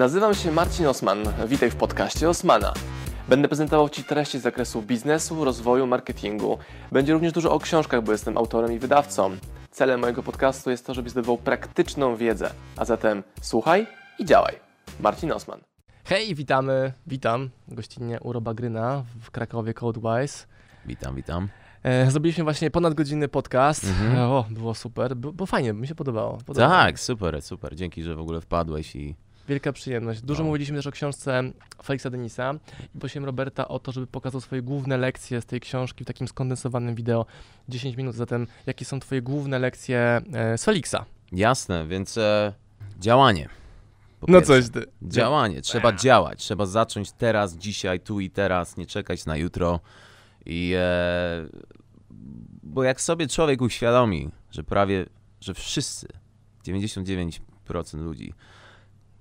Nazywam 0.00 0.34
się 0.34 0.52
Marcin 0.52 0.86
Osman. 0.86 1.18
Witaj 1.48 1.70
w 1.70 1.76
podcaście 1.76 2.28
Osmana. 2.28 2.74
Będę 3.28 3.48
prezentował 3.48 3.88
Ci 3.88 4.04
treści 4.04 4.38
z 4.38 4.42
zakresu 4.42 4.82
biznesu, 4.82 5.44
rozwoju, 5.44 5.86
marketingu. 5.86 6.58
Będzie 6.92 7.12
również 7.12 7.32
dużo 7.32 7.52
o 7.52 7.58
książkach, 7.58 8.02
bo 8.02 8.12
jestem 8.12 8.38
autorem 8.38 8.72
i 8.72 8.78
wydawcą. 8.78 9.36
Celem 9.70 10.00
mojego 10.00 10.22
podcastu 10.22 10.70
jest 10.70 10.86
to, 10.86 10.94
żebyś 10.94 11.12
zdobywał 11.12 11.38
praktyczną 11.38 12.16
wiedzę. 12.16 12.50
A 12.76 12.84
zatem 12.84 13.22
słuchaj 13.40 13.86
i 14.18 14.24
działaj. 14.24 14.54
Marcin 15.00 15.32
Osman. 15.32 15.60
Hej, 16.04 16.34
witamy, 16.34 16.92
witam 17.06 17.50
gościnnie 17.68 18.20
u 18.20 18.32
Roba 18.32 18.54
Gryna 18.54 19.04
w 19.20 19.30
Krakowie 19.30 19.74
Codewise. 19.74 20.46
Witam, 20.86 21.14
witam. 21.14 21.48
E, 21.82 22.10
zrobiliśmy 22.10 22.44
właśnie 22.44 22.70
ponad 22.70 22.94
godzinny 22.94 23.28
podcast. 23.28 23.84
Mhm. 23.84 24.18
O, 24.18 24.44
było 24.50 24.74
super, 24.74 25.16
było 25.16 25.46
fajnie, 25.46 25.72
mi 25.72 25.86
się 25.86 25.94
podobało. 25.94 26.38
podobało. 26.46 26.72
Tak, 26.72 27.00
super, 27.00 27.42
super. 27.42 27.76
Dzięki, 27.76 28.02
że 28.02 28.14
w 28.14 28.20
ogóle 28.20 28.40
wpadłeś 28.40 28.96
i 28.96 29.14
Wielka 29.50 29.72
przyjemność. 29.72 30.20
Dużo 30.20 30.42
no. 30.42 30.46
mówiliśmy 30.46 30.76
też 30.76 30.86
o 30.86 30.90
książce 30.90 31.42
Felixa 31.82 32.06
Denisa 32.10 32.54
i 32.94 32.98
prosiłem 32.98 33.24
Roberta 33.24 33.68
o 33.68 33.78
to, 33.78 33.92
żeby 33.92 34.06
pokazał 34.06 34.40
swoje 34.40 34.62
główne 34.62 34.96
lekcje 34.96 35.40
z 35.40 35.46
tej 35.46 35.60
książki 35.60 36.04
w 36.04 36.06
takim 36.06 36.28
skondensowanym 36.28 36.94
wideo. 36.94 37.26
10 37.68 37.96
minut 37.96 38.14
zatem, 38.14 38.46
jakie 38.66 38.84
są 38.84 39.00
twoje 39.00 39.22
główne 39.22 39.58
lekcje 39.58 40.20
e, 40.32 40.58
z 40.58 40.64
Felixa? 40.64 41.04
Jasne, 41.32 41.86
więc 41.86 42.18
e, 42.18 42.52
działanie. 42.98 43.48
No 44.28 44.42
coś 44.42 44.70
ty. 44.70 44.84
Działanie, 45.02 45.62
trzeba 45.62 45.92
działać, 45.92 46.38
trzeba 46.38 46.66
zacząć 46.66 47.12
teraz, 47.12 47.56
dzisiaj, 47.56 48.00
tu 48.00 48.20
i 48.20 48.30
teraz, 48.30 48.76
nie 48.76 48.86
czekać 48.86 49.26
na 49.26 49.36
jutro. 49.36 49.80
I 50.46 50.72
e, 50.76 51.48
bo 52.62 52.84
jak 52.84 53.00
sobie 53.00 53.28
człowiek 53.28 53.62
uświadomi, 53.62 54.30
że 54.50 54.64
prawie, 54.64 55.06
że 55.40 55.54
wszyscy, 55.54 56.08
99% 56.66 57.40
ludzi 57.98 58.34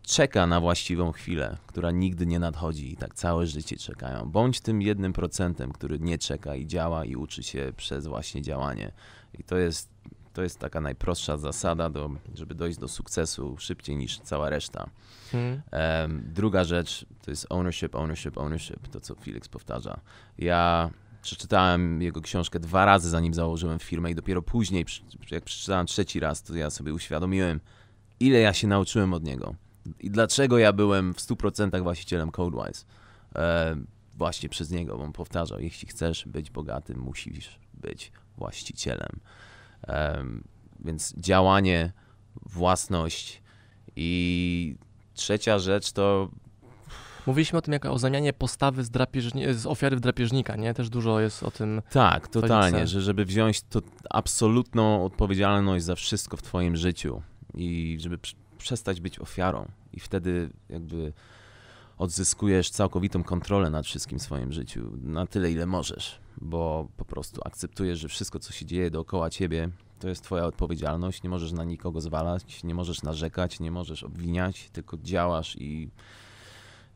czeka 0.10 0.48
na 0.48 0.60
właściwą 0.60 1.12
chwilę, 1.12 1.58
która 1.68 1.92
nigdy 1.92 2.26
nie 2.26 2.40
nadchodzi 2.40 2.94
i 2.94 2.98
tak 2.98 3.14
całe 3.14 3.48
życie 3.48 3.78
czekają. 3.78 4.32
Bądź 4.32 4.60
tym 4.60 4.82
jednym 4.82 5.14
procentem, 5.14 5.72
który 5.72 6.00
nie 6.00 6.18
czeka 6.18 6.56
i 6.56 6.68
działa 6.68 7.06
i 7.06 7.16
uczy 7.16 7.44
się 7.44 7.74
przez 7.78 8.08
właśnie 8.08 8.42
działanie. 8.42 8.92
I 9.40 9.44
to 9.44 9.58
jest, 9.58 9.90
to 10.34 10.44
jest 10.44 10.60
taka 10.60 10.82
najprostsza 10.82 11.38
zasada, 11.38 11.90
do, 11.90 12.10
żeby 12.34 12.56
dojść 12.56 12.80
do 12.80 12.88
sukcesu 12.88 13.58
szybciej 13.58 13.98
niż 13.98 14.20
cała 14.20 14.50
reszta. 14.50 14.90
Hmm. 15.32 15.62
Um, 15.72 16.24
druga 16.34 16.64
rzecz 16.64 17.06
to 17.22 17.32
jest 17.32 17.48
ownership, 17.50 17.96
ownership, 17.96 18.38
ownership, 18.38 18.88
to 18.88 19.00
co 19.00 19.16
Felix 19.16 19.48
powtarza. 19.48 20.00
Ja 20.38 20.90
przeczytałem 21.22 22.02
jego 22.02 22.22
książkę 22.22 22.60
dwa 22.60 22.86
razy, 22.86 23.10
zanim 23.10 23.34
założyłem 23.34 23.80
firmę 23.80 24.12
i 24.12 24.16
dopiero 24.16 24.42
później, 24.42 24.86
jak 25.32 25.44
przeczytałem 25.44 25.88
trzeci 25.88 26.20
raz, 26.20 26.44
to 26.44 26.56
ja 26.56 26.70
sobie 26.70 26.94
uświadomiłem, 26.94 27.60
ile 28.20 28.40
ja 28.40 28.54
się 28.54 28.68
nauczyłem 28.68 29.14
od 29.14 29.24
niego 29.24 29.56
i 30.00 30.12
dlaczego 30.12 30.58
ja 30.58 30.74
byłem 30.74 31.14
w 31.14 31.18
100% 31.18 31.84
właścicielem 31.84 32.32
CodeWise. 32.32 32.86
E, 33.36 33.76
właśnie 34.18 34.50
przez 34.50 34.72
niego, 34.72 34.98
bo 34.98 35.04
on 35.04 35.14
powtarzał, 35.14 35.60
jeśli 35.60 35.88
chcesz 35.88 36.26
być 36.26 36.52
bogatym, 36.52 37.00
musisz 37.00 37.60
być 37.74 38.12
właścicielem. 38.38 39.20
E, 39.88 40.24
więc 40.80 41.14
działanie, 41.18 41.92
własność 42.46 43.42
i 43.96 44.76
trzecia 45.14 45.60
rzecz 45.60 45.92
to 45.92 46.30
Mówiliśmy 47.30 47.60
o 47.60 47.62
tym 47.62 47.74
jako 47.74 47.92
o 47.92 48.00
zamianie 48.00 48.34
postawy 48.34 48.84
z, 48.84 48.92
z 49.56 49.66
ofiary 49.66 49.98
w 49.98 50.00
drapieżnika, 50.00 50.56
nie? 50.56 50.74
Też 50.74 50.90
dużo 50.90 51.20
jest 51.20 51.44
o 51.44 51.52
tym. 51.52 51.82
Tak, 51.92 52.28
totalnie, 52.28 52.88
że 52.88 53.02
żeby 53.02 53.26
wziąć 53.26 53.62
to 53.62 53.82
absolutną 54.10 55.06
odpowiedzialność 55.06 55.86
za 55.86 55.96
wszystko 55.96 56.38
w 56.38 56.42
twoim 56.42 56.76
życiu 56.76 57.22
i 57.54 57.98
żeby 58.00 58.18
przestać 58.60 59.02
być 59.02 59.20
ofiarą 59.20 59.68
i 59.94 60.00
wtedy 60.00 60.50
jakby 60.70 61.14
odzyskujesz 61.98 62.70
całkowitą 62.70 63.24
kontrolę 63.24 63.70
nad 63.70 63.86
wszystkim 63.86 64.20
w 64.20 64.22
swoim 64.22 64.52
życiu, 64.52 64.92
na 65.02 65.28
tyle 65.28 65.52
ile 65.52 65.66
możesz, 65.66 66.20
bo 66.42 66.88
po 66.98 67.06
prostu 67.06 67.42
akceptujesz, 67.46 68.00
że 68.00 68.08
wszystko, 68.08 68.40
co 68.40 68.54
się 68.54 68.66
dzieje 68.66 68.92
dookoła 68.92 69.30
ciebie, 69.30 69.70
to 70.00 70.10
jest 70.10 70.24
twoja 70.24 70.46
odpowiedzialność, 70.46 71.24
nie 71.24 71.30
możesz 71.30 71.52
na 71.52 71.64
nikogo 71.64 72.02
zwalać, 72.02 72.64
nie 72.64 72.76
możesz 72.76 73.04
narzekać, 73.04 73.60
nie 73.60 73.72
możesz 73.72 74.04
obwiniać, 74.04 74.70
tylko 74.74 74.98
działasz 74.98 75.56
i 75.60 75.90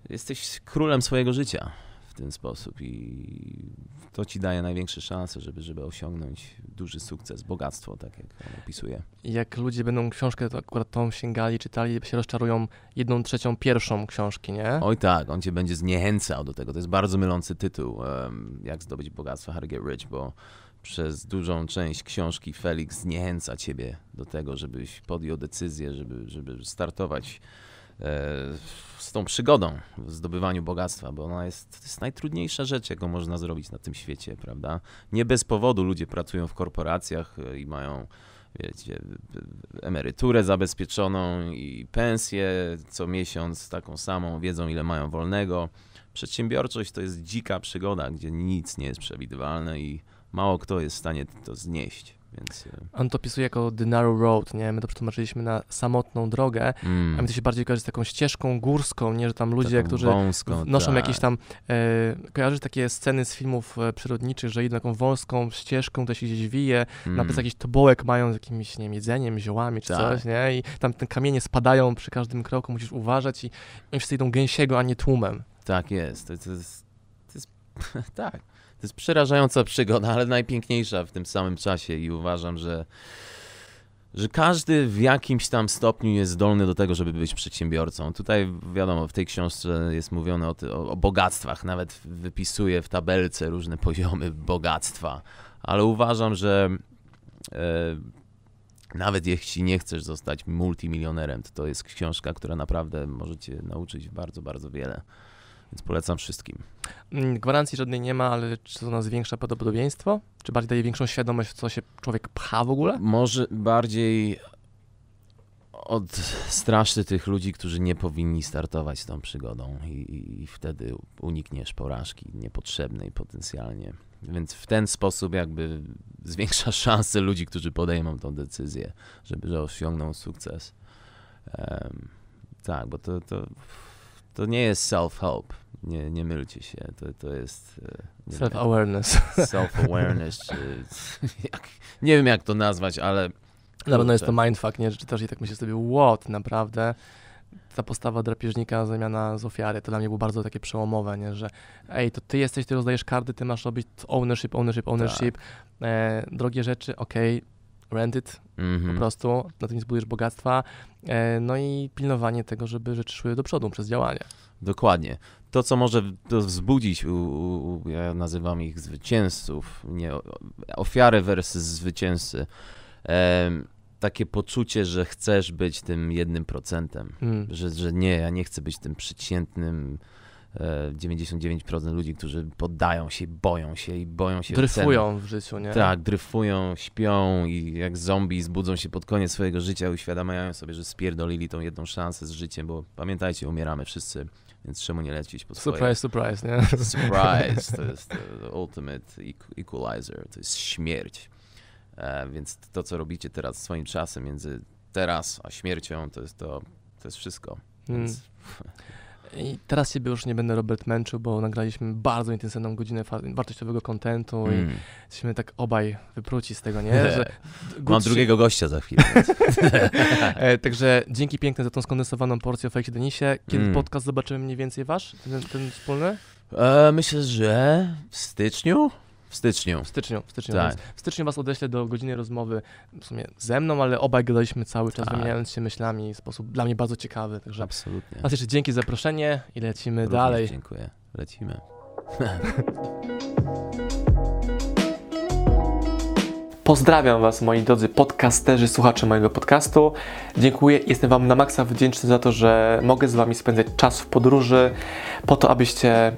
jesteś 0.09 0.59
królem 0.65 1.01
swojego 1.01 1.33
życia 1.33 1.71
w 2.13 2.17
ten 2.17 2.31
sposób 2.31 2.81
i 2.81 3.75
to 4.13 4.25
ci 4.25 4.39
daje 4.39 4.61
największe 4.61 5.01
szanse, 5.01 5.41
żeby, 5.41 5.61
żeby 5.61 5.85
osiągnąć 5.85 6.55
duży 6.75 6.99
sukces, 6.99 7.43
bogactwo, 7.43 7.97
tak 7.97 8.17
jak 8.17 8.27
on 8.27 8.59
opisuje. 8.63 9.03
Jak 9.23 9.57
ludzie 9.57 9.83
będą 9.83 10.09
książkę 10.09 10.49
to 10.49 10.57
akurat 10.57 10.91
tą 10.91 11.11
sięgali, 11.11 11.59
czytali, 11.59 11.99
się 12.03 12.17
rozczarują 12.17 12.67
jedną 12.95 13.23
trzecią 13.23 13.57
pierwszą 13.57 14.07
książki, 14.07 14.51
nie? 14.51 14.79
Oj 14.81 14.97
tak, 14.97 15.29
on 15.29 15.41
cię 15.41 15.51
będzie 15.51 15.75
zniechęcał 15.75 16.43
do 16.43 16.53
tego. 16.53 16.73
To 16.73 16.79
jest 16.79 16.89
bardzo 16.89 17.17
mylący 17.17 17.55
tytuł, 17.55 17.95
um, 17.95 18.61
jak 18.63 18.83
zdobyć 18.83 19.09
bogactwo, 19.09 19.51
How 19.51 19.61
to 19.61 19.67
Get 19.67 19.81
Rich, 19.87 20.07
bo 20.09 20.33
przez 20.81 21.25
dużą 21.25 21.67
część 21.67 22.03
książki 22.03 22.53
Felix 22.53 22.99
zniechęca 22.99 23.57
ciebie 23.57 23.97
do 24.13 24.25
tego, 24.25 24.57
żebyś 24.57 25.01
podjął 25.01 25.37
decyzję, 25.37 25.93
żeby, 25.93 26.29
żeby 26.29 26.65
startować 26.65 27.41
z 28.97 29.11
tą 29.11 29.25
przygodą 29.25 29.79
w 29.97 30.11
zdobywaniu 30.11 30.63
bogactwa, 30.63 31.11
bo 31.11 31.25
ona 31.25 31.45
jest, 31.45 31.79
to 31.79 31.83
jest 31.83 32.01
najtrudniejsza 32.01 32.65
rzecz, 32.65 32.89
jaką 32.89 33.07
można 33.07 33.37
zrobić 33.37 33.71
na 33.71 33.77
tym 33.77 33.93
świecie, 33.93 34.35
prawda? 34.35 34.79
Nie 35.11 35.25
bez 35.25 35.43
powodu 35.43 35.83
ludzie 35.83 36.07
pracują 36.07 36.47
w 36.47 36.53
korporacjach 36.53 37.39
e, 37.39 37.59
i 37.59 37.65
mają 37.65 38.07
wiecie, 38.59 39.01
emeryturę 39.81 40.43
zabezpieczoną 40.43 41.51
i 41.51 41.87
pensję 41.91 42.49
co 42.89 43.07
miesiąc 43.07 43.69
taką 43.69 43.97
samą, 43.97 44.39
wiedzą 44.39 44.67
ile 44.67 44.83
mają 44.83 45.09
wolnego. 45.09 45.69
Przedsiębiorczość 46.13 46.91
to 46.91 47.01
jest 47.01 47.23
dzika 47.23 47.59
przygoda, 47.59 48.11
gdzie 48.11 48.31
nic 48.31 48.77
nie 48.77 48.87
jest 48.87 48.99
przewidywalne 48.99 49.79
i 49.79 50.01
mało 50.31 50.59
kto 50.59 50.79
jest 50.79 50.95
w 50.95 50.99
stanie 50.99 51.25
to 51.45 51.55
znieść. 51.55 52.22
Więc... 52.37 52.67
E, 52.67 52.85
On 52.93 53.09
to 53.09 53.15
opisuje 53.15 53.43
jako 53.43 53.71
the 53.71 53.85
narrow 53.85 54.21
road, 54.21 54.53
nie? 54.53 54.71
My 54.71 54.81
to 54.81 54.87
przetłumaczyliśmy 54.87 55.43
na 55.43 55.63
samotną 55.69 56.29
drogę, 56.29 56.73
mm. 56.83 57.19
a 57.19 57.21
mi 57.21 57.27
to 57.27 57.33
się 57.33 57.41
bardziej 57.41 57.65
kojarzy 57.65 57.81
z 57.81 57.85
taką 57.85 58.03
ścieżką 58.03 58.59
górską, 58.59 59.13
nie? 59.13 59.27
Że 59.27 59.33
tam 59.33 59.51
ludzie, 59.55 59.77
taką 59.77 59.87
którzy 59.87 60.05
wąską, 60.05 60.65
noszą 60.65 60.85
tak. 60.85 60.95
jakieś 60.95 61.19
tam, 61.19 61.37
e, 61.69 62.15
kojarzysz 62.33 62.59
takie 62.59 62.89
sceny 62.89 63.25
z 63.25 63.35
filmów 63.35 63.77
e, 63.77 63.93
przyrodniczych, 63.93 64.49
że 64.49 64.65
idą 64.65 64.75
taką 64.75 64.93
wąską 64.93 65.49
ścieżką, 65.49 66.05
to 66.05 66.13
się 66.13 66.25
gdzieś 66.25 66.47
wije, 66.47 66.85
mm. 67.07 67.27
na 67.27 67.33
jakiś 67.37 67.55
tobołek 67.55 68.05
mają 68.05 68.31
z 68.31 68.35
jakimś, 68.35 68.77
nie 68.77 68.85
wiem, 68.85 68.93
jedzeniem, 68.93 69.39
ziołami 69.39 69.81
czy 69.81 69.87
tak. 69.87 69.97
coś, 69.97 70.25
nie? 70.25 70.57
I 70.57 70.63
tam 70.79 70.93
te 70.93 71.07
kamienie 71.07 71.41
spadają 71.41 71.95
przy 71.95 72.11
każdym 72.11 72.43
kroku, 72.43 72.71
musisz 72.71 72.91
uważać 72.91 73.43
i 73.43 73.51
oni 73.91 73.99
wszyscy 73.99 74.15
idą 74.15 74.31
gęsiego, 74.31 74.79
a 74.79 74.83
nie 74.83 74.95
tłumem. 74.95 75.43
Tak 75.65 75.91
jest, 75.91 76.27
to 76.27 76.33
jest 76.33 76.82
tak. 78.15 78.37
To 78.83 78.85
jest 78.85 78.93
przerażająca 78.93 79.63
przygoda, 79.63 80.13
ale 80.13 80.25
najpiękniejsza 80.25 81.05
w 81.05 81.11
tym 81.11 81.25
samym 81.25 81.57
czasie 81.57 81.93
i 81.93 82.11
uważam, 82.11 82.57
że 82.57 82.85
że 84.13 84.27
każdy 84.27 84.87
w 84.87 85.01
jakimś 85.01 85.49
tam 85.49 85.69
stopniu 85.69 86.11
jest 86.11 86.31
zdolny 86.31 86.65
do 86.65 86.75
tego, 86.75 86.95
żeby 86.95 87.13
być 87.13 87.33
przedsiębiorcą. 87.33 88.13
Tutaj 88.13 88.53
wiadomo, 88.73 89.07
w 89.07 89.13
tej 89.13 89.25
książce 89.25 89.89
jest 89.91 90.11
mówione 90.11 90.47
o, 90.49 90.55
o, 90.71 90.89
o 90.89 90.95
bogactwach, 90.95 91.63
nawet 91.63 92.01
wypisuje 92.05 92.81
w 92.81 92.89
tabelce 92.89 93.49
różne 93.49 93.77
poziomy 93.77 94.31
bogactwa, 94.31 95.21
ale 95.61 95.83
uważam, 95.83 96.35
że 96.35 96.69
e, 97.51 97.57
nawet 98.95 99.27
jeśli 99.27 99.63
nie 99.63 99.79
chcesz 99.79 100.03
zostać 100.03 100.47
multimilionerem, 100.47 101.43
to 101.43 101.49
to 101.53 101.67
jest 101.67 101.83
książka, 101.83 102.33
która 102.33 102.55
naprawdę 102.55 103.07
może 103.07 103.37
cię 103.37 103.59
nauczyć 103.63 104.09
bardzo, 104.09 104.41
bardzo 104.41 104.69
wiele. 104.69 105.01
Więc 105.73 105.81
polecam 105.81 106.17
wszystkim. 106.17 106.57
Mm, 107.11 107.39
gwarancji 107.39 107.77
żadnej 107.77 108.01
nie 108.01 108.13
ma, 108.13 108.29
ale 108.29 108.57
czy 108.57 108.79
to 108.79 108.89
nas 108.89 109.05
zwiększa 109.05 109.37
prawdopodobieństwo? 109.37 110.19
Czy 110.43 110.51
bardziej 110.51 110.69
daje 110.69 110.83
większą 110.83 111.05
świadomość, 111.05 111.49
w 111.49 111.53
co 111.53 111.69
się 111.69 111.81
człowiek 112.01 112.29
pcha 112.29 112.63
w 112.63 112.69
ogóle? 112.69 112.99
Może 112.99 113.47
bardziej 113.51 114.39
odstraszy 115.73 117.05
tych 117.05 117.27
ludzi, 117.27 117.53
którzy 117.53 117.79
nie 117.79 117.95
powinni 117.95 118.43
startować 118.43 118.99
z 118.99 119.05
tą 119.05 119.21
przygodą 119.21 119.79
i, 119.85 119.89
i, 119.89 120.43
i 120.43 120.47
wtedy 120.47 120.95
unikniesz 121.21 121.73
porażki 121.73 122.25
niepotrzebnej 122.33 123.11
potencjalnie. 123.11 123.93
Więc 124.23 124.53
w 124.53 124.67
ten 124.67 124.87
sposób 124.87 125.33
jakby 125.33 125.81
zwiększa 126.25 126.71
szanse 126.71 127.21
ludzi, 127.21 127.45
którzy 127.45 127.71
podejmą 127.71 128.19
tą 128.19 128.35
decyzję, 128.35 128.93
żeby 129.25 129.47
że 129.47 129.61
osiągną 129.61 130.13
sukces. 130.13 130.73
Um, 131.57 132.07
tak, 132.63 132.87
bo 132.87 132.97
to, 132.97 133.21
to, 133.21 133.47
to 134.33 134.45
nie 134.45 134.61
jest 134.61 134.91
self-help 134.91 135.43
nie, 135.83 136.11
nie 136.11 136.25
mylcie 136.25 136.63
się, 136.63 136.77
to, 136.99 137.05
to 137.19 137.33
jest... 137.33 137.81
E, 138.27 138.33
self-awareness. 138.33 139.17
Self-awareness, 139.53 140.37
czy 140.49 140.55
jak, 141.53 141.67
nie 142.01 142.17
wiem 142.17 142.25
jak 142.25 142.43
to 142.43 142.53
nazwać, 142.53 142.99
ale... 142.99 143.29
Na 143.87 143.97
pewno 143.97 144.13
jest 144.13 144.25
to 144.25 144.31
mindfuck, 144.31 144.79
nie? 144.79 144.91
Że 144.91 144.97
czytasz 144.97 145.21
i 145.21 145.27
tak 145.27 145.41
myślisz 145.41 145.59
sobie, 145.59 145.89
what, 145.93 146.29
naprawdę? 146.29 146.95
Ta 147.75 147.83
postawa 147.83 148.23
drapieżnika 148.23 148.85
zamiana 148.85 149.37
z 149.37 149.45
ofiary, 149.45 149.81
to 149.81 149.91
dla 149.91 149.99
mnie 149.99 150.07
było 150.07 150.17
bardzo 150.17 150.43
takie 150.43 150.59
przełomowe, 150.59 151.17
nie? 151.17 151.35
Że 151.35 151.49
ej, 151.89 152.11
to 152.11 152.21
ty 152.21 152.37
jesteś, 152.37 152.65
ty 152.65 152.75
rozdajesz 152.75 153.03
karty, 153.03 153.33
ty 153.33 153.45
masz 153.45 153.65
robić 153.65 153.87
ownership, 154.07 154.55
ownership, 154.55 154.87
ownership, 154.87 155.37
tak. 155.37 155.43
e, 155.81 156.25
drogie 156.31 156.63
rzeczy, 156.63 156.95
okej, 156.95 157.37
okay 157.37 157.52
rented 157.93 158.41
mm 158.57 158.71
-hmm. 158.71 158.79
po 158.79 158.81
mhm. 158.81 158.97
prostu, 158.97 159.49
na 159.61 159.67
tym 159.67 159.79
zbudujesz 159.79 160.05
bogactwa, 160.05 160.63
e, 161.03 161.39
no 161.39 161.57
i 161.57 161.89
pilnowanie 161.95 162.43
tego, 162.43 162.67
żeby 162.67 162.95
rzeczy 162.95 163.15
szły 163.15 163.35
do 163.35 163.43
przodu 163.43 163.69
przez 163.69 163.87
działanie. 163.87 164.19
Dokładnie. 164.61 165.17
To, 165.51 165.63
co 165.63 165.75
może 165.75 166.01
wzbudzić, 166.31 167.05
u, 167.05 167.15
u, 167.15 167.89
ja 167.89 168.13
nazywam 168.13 168.61
ich 168.61 168.79
zwycięzców, 168.79 169.85
nie, 169.89 170.11
ofiary 170.75 171.21
versus 171.21 171.63
zwycięzcy, 171.63 172.45
e, 173.09 173.51
takie 173.99 174.25
poczucie, 174.25 174.85
że 174.85 175.05
chcesz 175.05 175.51
być 175.51 175.81
tym 175.81 176.11
jednym 176.11 176.45
procentem, 176.45 177.15
mm. 177.21 177.47
że, 177.49 177.69
że 177.69 177.93
nie, 177.93 178.17
ja 178.17 178.29
nie 178.29 178.43
chcę 178.43 178.61
być 178.61 178.79
tym 178.79 178.95
przeciętnym 178.95 179.99
99% 180.59 181.87
e, 181.87 181.91
ludzi, 181.91 182.15
którzy 182.15 182.47
poddają 182.57 183.09
się, 183.09 183.27
boją 183.27 183.75
się 183.75 183.95
i 183.95 184.05
boją 184.05 184.41
się 184.41 184.53
Dryfują 184.53 185.09
ceny. 185.09 185.21
w 185.21 185.25
życiu, 185.25 185.59
nie? 185.59 185.73
Tak, 185.73 186.01
dryfują, 186.01 186.75
śpią 186.75 187.45
i 187.45 187.73
jak 187.77 187.97
zombie 187.97 188.41
zbudzą 188.41 188.75
się 188.75 188.89
pod 188.89 189.05
koniec 189.05 189.31
swojego 189.31 189.61
życia 189.61 189.87
i 189.87 189.93
uświadamiają 189.93 190.53
sobie, 190.53 190.73
że 190.73 190.83
spierdolili 190.83 191.49
tą 191.49 191.59
jedną 191.59 191.85
szansę 191.85 192.25
z 192.25 192.31
życiem, 192.31 192.67
bo 192.67 192.83
pamiętajcie, 192.95 193.49
umieramy 193.49 193.85
wszyscy, 193.85 194.25
więc 194.65 194.81
czemu 194.81 195.01
nie 195.01 195.11
lecieć 195.11 195.45
po 195.45 195.55
swoje? 195.55 195.77
Surprise, 195.77 196.01
surprise, 196.01 196.47
nie? 196.47 196.65
Surprise, 196.85 197.77
to 197.77 197.83
jest 197.83 198.13
ultimate 198.53 199.23
equalizer, 199.57 200.27
to 200.31 200.39
jest 200.39 200.57
śmierć. 200.57 201.29
E, 201.97 202.29
więc 202.29 202.57
to, 202.57 202.83
co 202.83 202.97
robicie 202.97 203.29
teraz 203.29 203.57
swoim 203.61 203.85
czasem 203.85 204.23
między 204.23 204.61
teraz 204.91 205.39
a 205.43 205.51
śmiercią, 205.51 206.09
to 206.09 206.21
jest 206.21 206.37
to, 206.37 206.61
to 207.01 207.07
jest 207.07 207.17
wszystko. 207.17 207.57
Hmm. 207.87 208.15
I 209.37 209.57
teraz 209.67 209.93
Ciebie 209.93 210.11
już 210.11 210.25
nie 210.25 210.35
będę 210.35 210.55
Robert 210.55 210.87
męczył, 210.87 211.19
bo 211.19 211.41
nagraliśmy 211.41 211.93
bardzo 211.93 212.31
intensywną 212.31 212.75
godzinę 212.75 213.03
wartościowego 213.23 213.81
kontentu 213.81 214.45
mm. 214.47 214.69
i 214.69 214.73
jesteśmy 215.05 215.33
tak 215.33 215.53
obaj 215.57 215.97
wypróci 216.15 216.55
z 216.55 216.61
tego, 216.61 216.81
nie? 216.81 216.91
Że 217.11 217.31
Mam 217.89 218.01
drugiego 218.01 218.37
gościa 218.37 218.67
za 218.67 218.81
chwilę. 218.81 219.03
e, 220.35 220.57
także 220.57 221.03
dzięki 221.07 221.39
piękne 221.39 221.63
za 221.63 221.69
tą 221.69 221.81
skondensowaną 221.81 222.39
porcję 222.39 222.67
o 222.67 222.69
Fejsie 222.69 222.91
Denisie. 222.91 223.37
Kiedy 223.47 223.63
mm. 223.63 223.75
podcast 223.75 224.05
zobaczymy 224.05 224.39
mniej 224.39 224.57
więcej 224.57 224.85
Wasz, 224.85 225.15
ten, 225.23 225.41
ten 225.41 225.71
wspólny? 225.71 226.17
E, 226.57 226.91
myślę, 226.91 227.23
że 227.23 227.87
w 228.09 228.17
styczniu. 228.17 228.91
W 229.33 229.35
styczniu. 229.35 229.83
W 229.83 229.87
styczniu, 229.87 230.23
w 230.25 230.31
styczniu. 230.31 230.53
Tak. 230.53 230.75
W 230.95 230.99
styczniu 230.99 231.25
was 231.25 231.37
odeślę 231.37 231.69
do 231.69 231.85
godziny 231.85 232.15
rozmowy 232.15 232.61
w 233.01 233.05
sumie 233.05 233.27
ze 233.37 233.59
mną, 233.59 233.83
ale 233.83 233.99
obaj 233.99 234.23
gadaliśmy 234.23 234.65
cały 234.65 234.91
czas, 234.91 235.05
tak. 235.05 235.13
wymieniając 235.13 235.51
się 235.51 235.61
myślami 235.61 236.13
w 236.13 236.17
sposób 236.17 236.51
dla 236.51 236.65
mnie 236.65 236.75
bardzo 236.75 236.95
ciekawy. 236.95 237.39
Także 237.39 237.63
Absolutnie. 237.63 238.21
Raz 238.21 238.31
jeszcze 238.31 238.47
dzięki 238.47 238.71
za 238.71 238.81
zaproszenie 238.81 239.41
i 239.55 239.59
lecimy 239.59 240.01
Również 240.01 240.19
dalej. 240.19 240.49
Dziękuję. 240.49 240.89
Lecimy. 241.17 241.61
Pozdrawiam 246.63 247.21
Was, 247.21 247.41
moi 247.41 247.61
drodzy 247.61 247.89
podcasterzy, 247.89 248.67
słuchacze 248.67 249.05
mojego 249.05 249.29
podcastu. 249.29 249.93
Dziękuję, 250.37 250.79
jestem 250.87 251.09
Wam 251.09 251.27
na 251.27 251.35
maksa 251.35 251.65
wdzięczny 251.65 252.09
za 252.09 252.19
to, 252.19 252.31
że 252.31 252.79
mogę 252.83 253.07
z 253.07 253.15
Wami 253.15 253.35
spędzać 253.35 253.67
czas 253.77 254.01
w 254.01 254.05
podróży, 254.05 254.71
po 255.25 255.35
to, 255.35 255.49
abyście 255.49 256.17